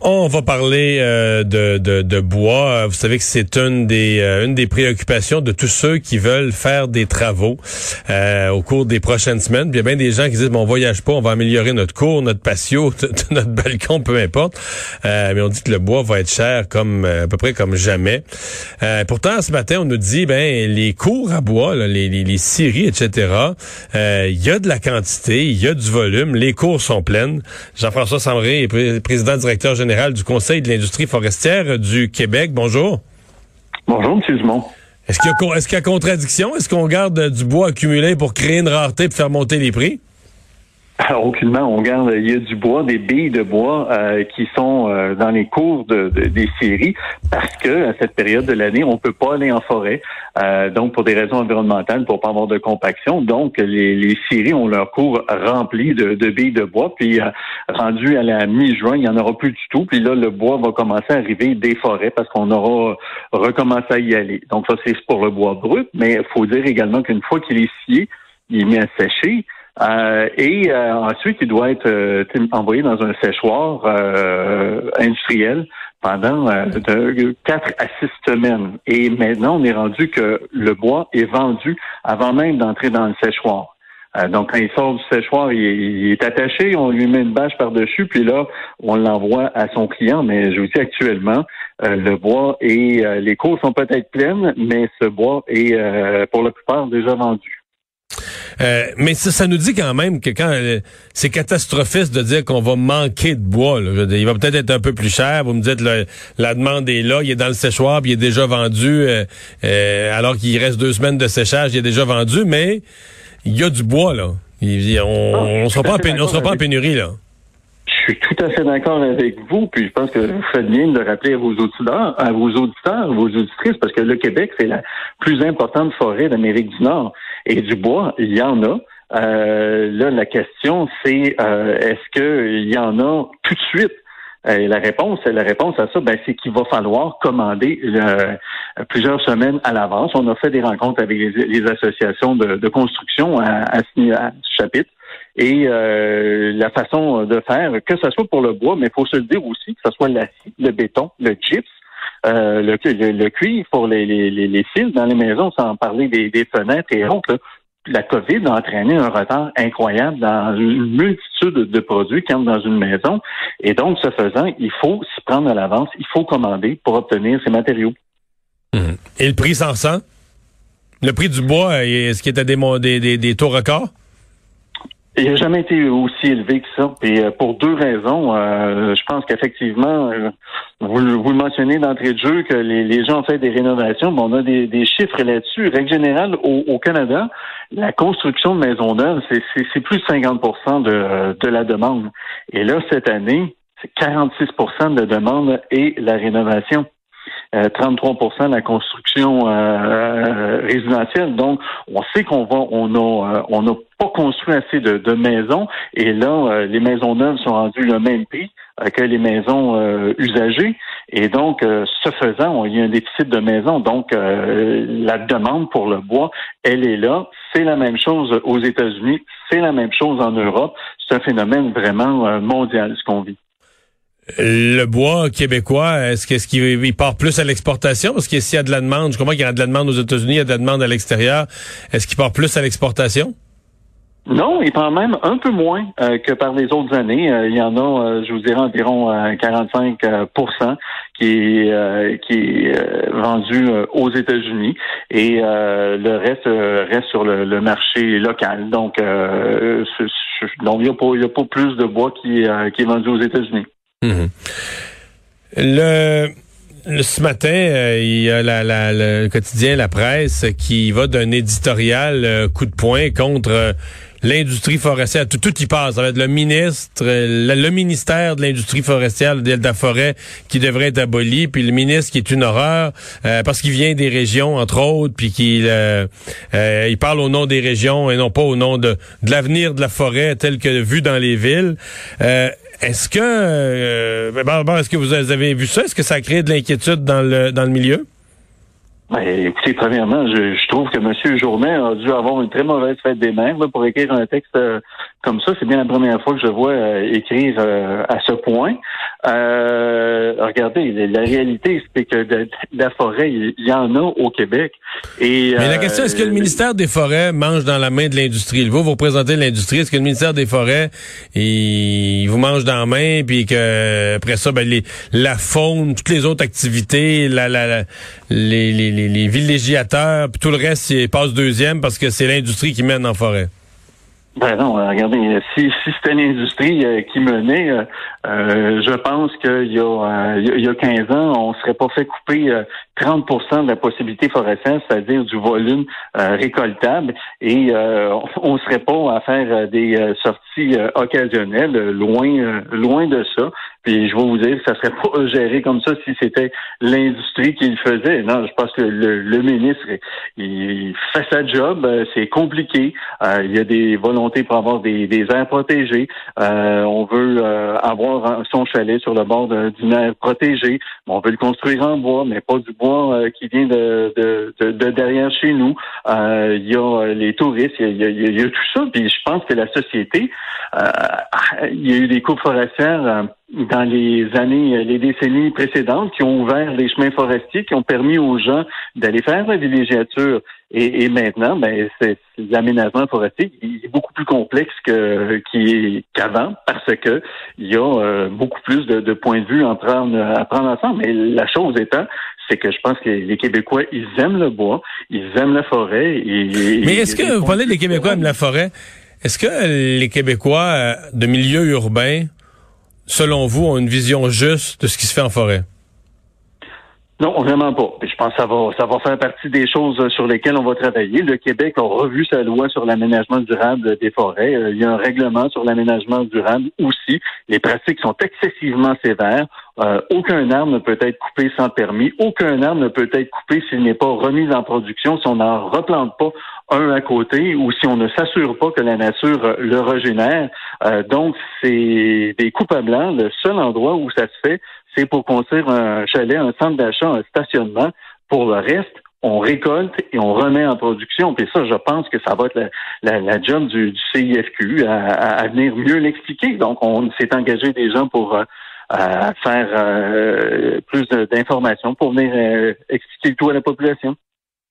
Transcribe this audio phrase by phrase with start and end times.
[0.00, 2.86] On va parler euh, de, bois.
[2.86, 6.52] Vous savez que c'est une des euh, une des préoccupations de tous ceux qui veulent
[6.52, 7.56] faire des travaux
[8.08, 9.70] euh, au cours des prochaines semaines.
[9.72, 11.72] il y a bien des gens qui disent bon, on voyage pas, on va améliorer
[11.72, 12.94] notre cour, notre patio,
[13.32, 14.60] notre balcon, peu importe.
[15.02, 18.22] mais on dit que le bois va être cher comme à peu près comme jamais.
[19.08, 22.86] pourtant, ce matin, on nous dit ben les cours à bois, les, les, les scieries,
[22.86, 23.32] etc.
[23.94, 27.42] Il y a de la quantité, il y a du volume, les cours sont pleines.
[27.74, 32.52] Jean-François Samré est président directeur général du Conseil de l'industrie forestière du Québec.
[32.52, 33.00] Bonjour.
[33.86, 34.36] Bonjour, M.
[34.36, 34.64] Dumont.
[35.08, 35.30] Est-ce qu'il
[35.72, 36.54] y, a contradiction?
[36.54, 40.00] Est-ce qu'on garde du bois accumulé pour créer une rareté pour faire monter les prix?
[41.14, 44.88] Aucunement, on garde, il y a du bois, des billes de bois euh, qui sont
[44.88, 46.94] euh, dans les cours de, des scieries
[47.30, 50.02] parce que à cette période de l'année, on peut pas aller en forêt,
[50.42, 53.22] euh, donc pour des raisons environnementales, pour pas avoir de compaction.
[53.22, 57.20] Donc, les, les scieries ont leur cours rempli de, de billes de bois, puis
[57.68, 59.86] rendu à la mi-juin, il y en aura plus du tout.
[59.86, 62.96] Puis là, le bois va commencer à arriver des forêts parce qu'on aura
[63.32, 64.42] recommencé à y aller.
[64.50, 67.62] Donc ça, c'est pour le bois brut, mais il faut dire également qu'une fois qu'il
[67.62, 68.08] est scié,
[68.50, 69.44] il est mis à sécher.
[69.80, 73.84] Euh, et euh, ensuite, il doit être euh, envoyé dans un séchoir
[74.98, 75.66] industriel
[76.00, 78.78] pendant de 4 à 6 semaines.
[78.86, 83.14] Et maintenant, on est rendu que le bois est vendu avant même d'entrer dans le
[83.22, 83.76] séchoir.
[84.30, 88.06] donc, quand il sort du séchoir, il, est attaché, on lui met une bâche par-dessus,
[88.06, 88.46] puis là,
[88.80, 90.22] on l'envoie à son client.
[90.22, 91.44] Mais je vous dis actuellement,
[91.82, 95.76] le bois et les cours sont peut-être pleines, mais ce bois est
[96.30, 97.57] pour la plupart déjà vendu.
[98.60, 100.80] Euh, mais ça, nous dit quand même que quand euh,
[101.14, 104.80] c'est catastrophiste de dire qu'on va manquer de bois, là, il va peut-être être un
[104.80, 105.44] peu plus cher.
[105.44, 105.80] Vous me dites
[106.38, 109.06] la demande est là, il est dans le séchoir, puis il est déjà vendu,
[109.64, 112.82] euh, alors qu'il reste deux semaines de séchage, il est déjà vendu, mais
[113.44, 114.30] il y a du bois là.
[114.60, 117.10] Il, on, ah, on sera pas en, sera pas en pénurie là.
[117.86, 120.88] Je suis tout à fait d'accord avec vous, puis je pense que vous faites bien
[120.88, 124.66] de rappeler à vos auditeurs, à vos auditeurs, vos auditrices, parce que le Québec, c'est
[124.66, 124.82] la
[125.20, 127.12] plus importante forêt d'Amérique du Nord.
[127.46, 128.78] Et du bois, il y en a.
[129.14, 133.92] Euh, là, la question, c'est euh, est-ce qu'il y en a tout de suite?
[134.46, 138.36] Et la réponse, la réponse à ça, ben, c'est qu'il va falloir commander euh,
[138.88, 140.12] plusieurs semaines à l'avance.
[140.14, 144.90] On a fait des rencontres avec les, associations de, construction à, à, ce chapitre.
[145.36, 149.06] Et euh, la façon de faire, que ce soit pour le bois, mais il faut
[149.06, 151.68] se le dire aussi, que ce soit l'acier, le béton, le gyps,
[152.26, 152.78] euh, le,
[153.12, 156.88] le, cuivre pour les, les, les, fils dans les maisons, sans parler des, des fenêtres
[156.92, 157.38] et autres.
[157.86, 162.60] la COVID a entraîné un retard incroyable dans une multitude de produits qui entrent dans
[162.60, 163.20] une maison.
[163.60, 167.40] Et donc, ce faisant, il faut s'y prendre à l'avance, il faut commander pour obtenir
[167.44, 167.94] ces matériaux.
[168.74, 168.96] Hum.
[169.18, 170.00] Et le prix s'en ressent?
[171.02, 173.88] Le prix du bois, est-ce qu'il était des, des, des, des taux records?
[175.18, 176.94] Il n'a jamais été aussi élevé que ça.
[177.02, 178.34] Et euh, pour deux raisons.
[178.34, 180.30] Euh, je pense qu'effectivement, euh,
[180.80, 184.12] vous, vous, le mentionnez d'entrée de jeu que les, gens ont fait des rénovations.
[184.12, 185.68] Bon, on a des, chiffres là-dessus.
[185.68, 187.28] Règle générale, au, Canada,
[187.72, 190.40] la construction de maisons neuves, c'est plus de 50
[190.84, 192.10] de, de la demande.
[192.52, 196.86] Et là, cette année, c'est 46% de la demande et la rénovation.
[197.52, 199.44] 33% de la construction
[200.62, 201.36] résidentielle.
[201.36, 201.60] Donc,
[201.92, 206.28] on sait qu'on va, on a, on a pas construit assez de, maisons et là,
[206.28, 208.50] euh, les maisons neuves sont rendues le même prix
[208.80, 210.76] euh, que les maisons euh, usagées.
[211.10, 213.80] Et donc, ce faisant, il y a un déficit de maisons.
[213.80, 216.30] Donc, la demande pour le bois,
[216.62, 217.26] elle est là.
[217.54, 220.76] C'est la même chose aux États-Unis, c'est la même chose en Europe.
[220.98, 223.38] C'est un phénomène vraiment mondial, ce qu'on vit.
[224.36, 228.12] Le bois québécois, est-ce qu'il part plus à l'exportation?
[228.12, 229.88] Parce qu'il y a de la demande, je comprends qu'il y a de la demande
[229.88, 231.46] aux États-Unis, il y a de la demande à l'extérieur.
[231.92, 233.34] Est-ce qu'il part plus à l'exportation?
[234.28, 237.32] Non, il prend même un peu moins euh, que par les autres années.
[237.32, 239.10] Euh, il y en a, euh, je vous dirais, environ
[239.40, 239.98] 45
[241.18, 244.76] qui est, qui est vendu aux États-Unis
[245.10, 248.68] et le reste reste sur le, marché local.
[248.70, 252.44] Donc, il n'y a, pas, plus de bois qui,
[252.74, 253.64] qui est vendu aux États-Unis.
[254.02, 254.30] Mhm.
[255.56, 256.28] Le
[257.02, 262.24] ce matin, euh, il y a la, le quotidien La Presse qui va d'un éditorial
[262.24, 263.72] euh, coup de poing contre euh,
[264.22, 265.28] l'industrie forestière.
[265.28, 265.96] Tout, tout y passe.
[265.96, 270.14] Ça va être le ministre, le, ministère de l'industrie forestière, de la forêt,
[270.48, 272.92] qui devrait être aboli, puis le ministre qui est une horreur
[273.22, 275.70] parce qu'il vient des régions, entre autres, puis qu'il
[276.54, 279.80] il parle au nom des régions et non pas au nom de, de l'avenir de
[279.80, 281.76] la forêt tel que vu dans les villes.
[282.80, 285.82] Est-ce que, euh, ben, est-ce que vous avez vu ça?
[285.82, 288.06] Est-ce que ça a créé de l'inquiétude dans le, dans le milieu?
[289.10, 291.38] Ben, écoutez, premièrement, je, je, trouve que M.
[291.38, 294.80] Journet a dû avoir une très mauvaise fête des mères pour écrire un texte euh,
[295.22, 295.52] comme ça.
[295.58, 298.74] C'est bien la première fois que je vois euh, écrire euh, à ce point.
[299.24, 304.72] regardez, la réalité, c'est que de, la forêt, il y en a au Québec.
[305.20, 308.16] Et, Mais la question, est-ce que le ministère des Forêts mange dans la main de
[308.16, 308.68] l'industrie?
[308.68, 309.78] Vous, vous représentez l'industrie.
[309.78, 310.90] Est-ce que le ministère des Forêts,
[311.34, 314.82] il, vous mange dans la main, puis que après ça, ben, les,
[315.12, 317.84] la faune, toutes les autres activités, la, la,
[318.30, 322.72] les, les les, villégiateurs, puis tout le reste, il passe deuxième parce que c'est l'industrie
[322.72, 323.48] qui mène en forêt?
[324.38, 327.84] Ben non, euh, regardez, si, si c'était l'industrie euh, qui menait, euh,
[328.24, 332.62] je pense qu'il y, a, il y a 15 ans, on serait pas fait couper
[333.00, 335.84] 30% de la possibilité forestière, c'est-à-dire du volume
[336.14, 343.50] récoltable, et on serait pas à faire des sorties occasionnelles, loin, loin de ça.
[343.88, 347.54] Puis je vais vous dire que ça serait pas géré comme ça si c'était l'industrie
[347.54, 348.22] qui le faisait.
[348.22, 349.86] Non, je pense que le, ministre,
[350.36, 351.86] il fait sa job.
[351.86, 352.92] Euh, c'est compliqué.
[353.24, 356.08] Euh, il y a des volontés pour avoir des, des aires protégées.
[356.38, 357.42] Euh, on veut
[357.82, 358.07] avoir
[358.50, 360.78] son chalet sur le bord d'une aire protégée.
[361.06, 364.12] On veut le construire en bois, mais pas du bois qui vient de,
[364.60, 365.74] de, derrière chez nous.
[366.06, 368.84] il y a les touristes, il y a, il y a, tout ça.
[368.92, 370.30] Puis je pense que la société,
[371.72, 376.42] il y a eu des coupes forestières dans les années, les décennies précédentes, qui ont
[376.42, 378.64] ouvert les chemins forestiers, qui ont permis aux gens
[378.94, 380.42] d'aller faire la villégiature.
[380.70, 385.40] Et, et maintenant, ben, c'est l'aménagement forestier il est beaucoup plus complexe que
[386.14, 387.22] qu'avant parce que
[387.58, 390.68] il y a euh, beaucoup plus de, de, points de vue à prendre, à prendre
[390.68, 391.02] ensemble.
[391.04, 392.06] Mais la chose étant,
[392.48, 396.18] c'est que je pense que les Québécois, ils aiment le bois, ils aiment la forêt.
[396.18, 398.70] Et, Mais est-ce que vous parlez des Québécois aiment la forêt?
[399.22, 402.24] Est-ce que les Québécois euh, de milieu urbain
[403.08, 405.64] selon vous, ont une vision juste de ce qui se fait en forêt?
[407.20, 407.94] Non, vraiment pas.
[408.02, 410.76] Je pense que ça va, ça va faire partie des choses sur lesquelles on va
[410.76, 411.20] travailler.
[411.22, 414.54] Le Québec a revu sa loi sur l'aménagement durable des forêts.
[414.54, 417.20] Euh, il y a un règlement sur l'aménagement durable aussi.
[417.48, 419.46] Les pratiques sont excessivement sévères.
[419.80, 422.12] Euh, aucun arbre ne peut être coupé sans permis.
[422.20, 425.70] Aucun arbre ne peut être coupé s'il n'est pas remis en production, si on n'en
[425.70, 426.30] replante pas
[426.70, 430.50] un à côté ou si on ne s'assure pas que la nature le régénère.
[430.84, 433.12] Euh, donc, c'est des coupes à blanc.
[433.12, 434.60] Le seul endroit où ça se fait,
[434.96, 437.90] c'est pour construire un chalet, un centre d'achat, un stationnement.
[438.28, 441.34] Pour le reste, on récolte et on remet en production.
[441.34, 442.70] Puis ça, je pense que ça va être
[443.02, 446.56] la, la, job du, CIFQ à, venir mieux l'expliquer.
[446.56, 448.44] Donc, on s'est engagé des gens pour euh,
[449.42, 454.16] faire euh, plus d'informations, pour venir euh, expliquer tout à la population.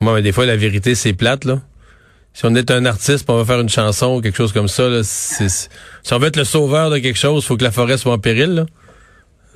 [0.00, 1.58] Moi, mais des fois, la vérité, c'est plate, là.
[2.32, 4.88] Si on est un artiste, on va faire une chanson ou quelque chose comme ça,
[4.88, 5.68] là, si
[6.12, 8.54] on veut être le sauveur de quelque chose, faut que la forêt soit en péril,
[8.54, 8.66] là.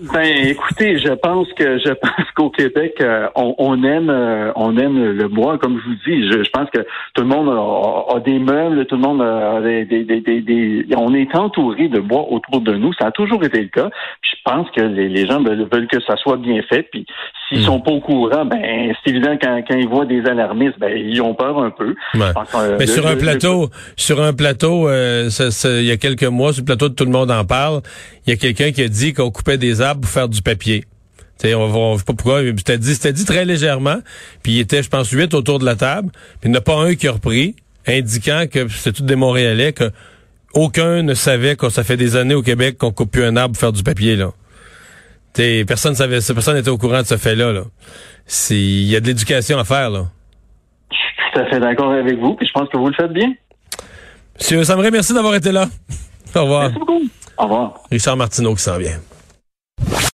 [0.00, 5.12] Ben, écoutez, je pense que je pense qu'au Québec, euh, on, aime euh, on aime
[5.12, 6.28] le bois, comme je vous dis.
[6.30, 6.80] Je, pense que
[7.14, 11.14] tout le monde a, des meubles, tout le monde a des, des, des, des, on
[11.14, 12.92] est entouré de bois autour de nous.
[12.94, 13.88] Ça a toujours été le cas.
[14.22, 16.82] je pense que les, les gens veulent, que ça soit bien fait.
[16.82, 17.06] Puis
[17.48, 17.64] s'ils hmm.
[17.64, 21.20] sont pas au courant, ben c'est évident quand, quand ils voient des alarmistes, ben ils
[21.22, 21.94] ont peur un peu.
[22.16, 26.66] Euh, Mais sur un plateau, sur un plateau, il y a quelques mois, sur le
[26.66, 27.80] plateau de tout le monde en parle,
[28.26, 30.84] il y a quelqu'un qui a dit qu'on coupait des pour faire du papier.
[31.44, 33.98] T'sais, on, on, pas pourquoi, c'était dit, c'était dit très légèrement,
[34.42, 36.10] puis il était, je pense, huit autour de la table,
[36.40, 37.54] puis il n'y en a pas un qui a repris,
[37.86, 39.90] indiquant que c'était tout des Montréalais, que
[40.54, 43.52] aucun ne savait que ça fait des années au Québec qu'on coupe plus un arbre
[43.52, 44.30] pour faire du papier, là.
[45.34, 47.64] T'sais, personne savait personne n'était au courant de ce fait-là, là.
[48.48, 50.06] Il y a de l'éducation à faire, là.
[50.92, 53.12] Je suis tout à fait d'accord avec vous, puis je pense que vous le faites
[53.12, 53.34] bien.
[54.40, 55.68] Monsieur Samré, merci d'avoir été là.
[56.34, 56.62] Au revoir.
[56.62, 57.02] Merci beaucoup.
[57.36, 57.80] Au revoir.
[57.90, 58.98] Richard Martineau qui s'en vient.